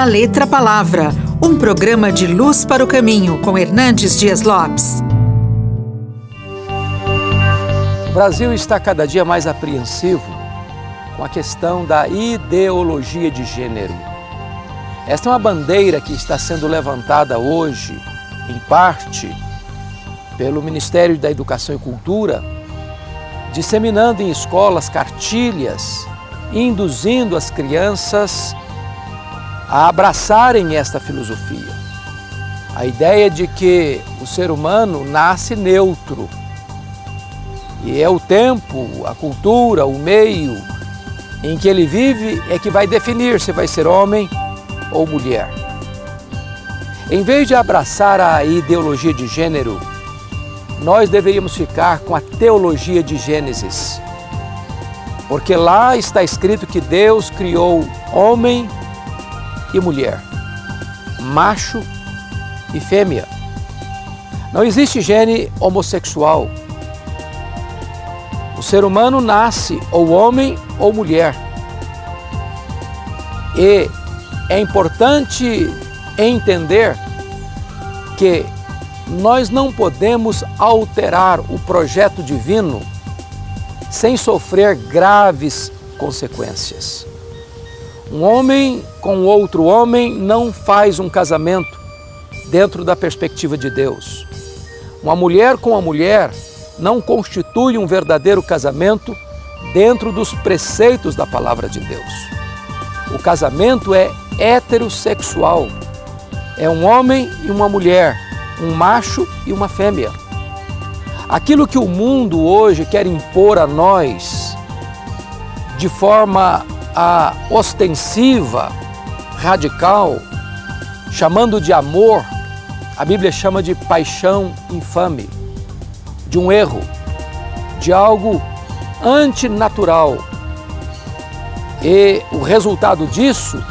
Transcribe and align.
da 0.00 0.04
Letra 0.04 0.46
Palavra, 0.46 1.10
um 1.42 1.58
programa 1.58 2.10
de 2.10 2.26
luz 2.26 2.64
para 2.64 2.82
o 2.82 2.86
caminho 2.86 3.38
com 3.42 3.58
Hernandes 3.58 4.18
Dias 4.18 4.40
Lopes. 4.40 5.02
O 8.08 8.12
Brasil 8.14 8.50
está 8.54 8.80
cada 8.80 9.06
dia 9.06 9.26
mais 9.26 9.46
apreensivo 9.46 10.24
com 11.18 11.22
a 11.22 11.28
questão 11.28 11.84
da 11.84 12.08
ideologia 12.08 13.30
de 13.30 13.44
gênero. 13.44 13.92
Esta 15.06 15.28
é 15.28 15.32
uma 15.32 15.38
bandeira 15.38 16.00
que 16.00 16.14
está 16.14 16.38
sendo 16.38 16.66
levantada 16.66 17.38
hoje, 17.38 17.92
em 18.48 18.58
parte, 18.60 19.30
pelo 20.38 20.62
Ministério 20.62 21.18
da 21.18 21.30
Educação 21.30 21.74
e 21.74 21.78
Cultura, 21.78 22.42
disseminando 23.52 24.22
em 24.22 24.30
escolas 24.30 24.88
cartilhas, 24.88 26.06
induzindo 26.54 27.36
as 27.36 27.50
crianças 27.50 28.56
a 28.56 28.69
abraçarem 29.70 30.74
esta 30.76 30.98
filosofia. 30.98 31.72
A 32.74 32.84
ideia 32.84 33.30
de 33.30 33.46
que 33.46 34.00
o 34.20 34.26
ser 34.26 34.50
humano 34.50 35.04
nasce 35.04 35.54
neutro 35.54 36.28
e 37.84 38.02
é 38.02 38.08
o 38.08 38.18
tempo, 38.18 39.06
a 39.06 39.14
cultura, 39.14 39.86
o 39.86 39.98
meio 39.98 40.60
em 41.42 41.56
que 41.56 41.68
ele 41.68 41.86
vive 41.86 42.42
é 42.50 42.58
que 42.58 42.68
vai 42.68 42.86
definir 42.86 43.40
se 43.40 43.52
vai 43.52 43.66
ser 43.66 43.86
homem 43.86 44.28
ou 44.92 45.06
mulher. 45.06 45.48
Em 47.10 47.22
vez 47.22 47.48
de 47.48 47.54
abraçar 47.54 48.20
a 48.20 48.44
ideologia 48.44 49.14
de 49.14 49.26
gênero, 49.26 49.80
nós 50.82 51.08
deveríamos 51.08 51.54
ficar 51.56 52.00
com 52.00 52.14
a 52.14 52.20
teologia 52.20 53.02
de 53.02 53.16
Gênesis. 53.16 54.00
Porque 55.28 55.54
lá 55.54 55.96
está 55.96 56.22
escrito 56.22 56.66
que 56.66 56.80
Deus 56.80 57.30
criou 57.30 57.88
homem 58.12 58.68
e 59.72 59.80
mulher, 59.80 60.20
macho 61.20 61.82
e 62.74 62.80
fêmea. 62.80 63.26
Não 64.52 64.64
existe 64.64 65.00
gene 65.00 65.50
homossexual. 65.60 66.50
O 68.58 68.62
ser 68.62 68.84
humano 68.84 69.20
nasce 69.20 69.80
ou 69.90 70.10
homem 70.10 70.58
ou 70.78 70.92
mulher. 70.92 71.34
E 73.56 73.88
é 74.48 74.60
importante 74.60 75.72
entender 76.18 76.96
que 78.16 78.44
nós 79.06 79.48
não 79.50 79.72
podemos 79.72 80.44
alterar 80.58 81.40
o 81.40 81.58
projeto 81.60 82.22
divino 82.22 82.82
sem 83.90 84.16
sofrer 84.16 84.76
graves 84.76 85.72
consequências. 85.98 87.09
Um 88.12 88.22
homem 88.24 88.82
com 89.00 89.24
outro 89.24 89.64
homem 89.64 90.12
não 90.12 90.52
faz 90.52 90.98
um 90.98 91.08
casamento 91.08 91.78
dentro 92.50 92.84
da 92.84 92.96
perspectiva 92.96 93.56
de 93.56 93.70
Deus. 93.70 94.26
Uma 95.00 95.14
mulher 95.14 95.56
com 95.56 95.70
uma 95.70 95.80
mulher 95.80 96.30
não 96.78 97.00
constitui 97.00 97.78
um 97.78 97.86
verdadeiro 97.86 98.42
casamento 98.42 99.16
dentro 99.72 100.10
dos 100.10 100.34
preceitos 100.34 101.14
da 101.14 101.24
palavra 101.24 101.68
de 101.68 101.78
Deus. 101.78 102.12
O 103.14 103.18
casamento 103.18 103.94
é 103.94 104.10
heterossexual. 104.38 105.68
É 106.58 106.68
um 106.68 106.84
homem 106.84 107.30
e 107.44 107.50
uma 107.50 107.68
mulher, 107.68 108.16
um 108.60 108.72
macho 108.72 109.26
e 109.46 109.52
uma 109.52 109.68
fêmea. 109.68 110.10
Aquilo 111.28 111.68
que 111.68 111.78
o 111.78 111.86
mundo 111.86 112.44
hoje 112.44 112.84
quer 112.84 113.06
impor 113.06 113.56
a 113.56 113.66
nós 113.66 114.56
de 115.78 115.88
forma 115.88 116.66
a 116.94 117.34
ostensiva, 117.50 118.70
radical, 119.36 120.18
chamando 121.10 121.60
de 121.60 121.72
amor, 121.72 122.24
a 122.96 123.04
Bíblia 123.04 123.32
chama 123.32 123.62
de 123.62 123.74
paixão 123.74 124.52
infame, 124.70 125.28
de 126.26 126.38
um 126.38 126.50
erro, 126.50 126.80
de 127.80 127.92
algo 127.92 128.40
antinatural. 129.02 130.18
E 131.82 132.22
o 132.30 132.42
resultado 132.42 133.06
disso 133.06 133.62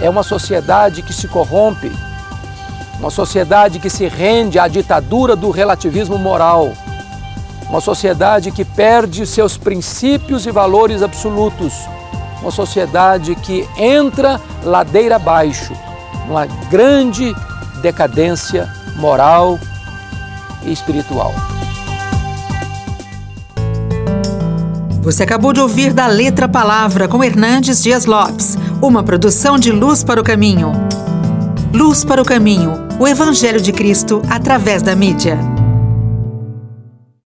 é 0.00 0.08
uma 0.08 0.22
sociedade 0.22 1.02
que 1.02 1.12
se 1.12 1.26
corrompe, 1.26 1.90
uma 3.00 3.10
sociedade 3.10 3.80
que 3.80 3.90
se 3.90 4.06
rende 4.06 4.58
à 4.58 4.68
ditadura 4.68 5.34
do 5.34 5.50
relativismo 5.50 6.16
moral, 6.16 6.72
uma 7.68 7.80
sociedade 7.80 8.52
que 8.52 8.64
perde 8.64 9.26
seus 9.26 9.56
princípios 9.56 10.46
e 10.46 10.52
valores 10.52 11.02
absolutos 11.02 11.72
uma 12.42 12.50
sociedade 12.50 13.34
que 13.36 13.66
entra 13.78 14.40
ladeira 14.62 15.16
abaixo, 15.16 15.72
numa 16.26 16.44
grande 16.68 17.34
decadência 17.80 18.70
moral 18.96 19.58
e 20.64 20.72
espiritual. 20.72 21.32
Você 25.02 25.24
acabou 25.24 25.52
de 25.52 25.60
ouvir 25.60 25.92
da 25.92 26.06
Letra 26.06 26.48
Palavra 26.48 27.08
com 27.08 27.24
Hernandes 27.24 27.82
Dias 27.82 28.06
Lopes, 28.06 28.56
uma 28.80 29.02
produção 29.02 29.58
de 29.58 29.72
Luz 29.72 30.04
para 30.04 30.20
o 30.20 30.24
Caminho. 30.24 30.72
Luz 31.72 32.04
para 32.04 32.22
o 32.22 32.24
Caminho, 32.24 32.86
o 33.00 33.08
Evangelho 33.08 33.60
de 33.60 33.72
Cristo 33.72 34.22
através 34.28 34.80
da 34.80 34.94
mídia. 34.94 35.61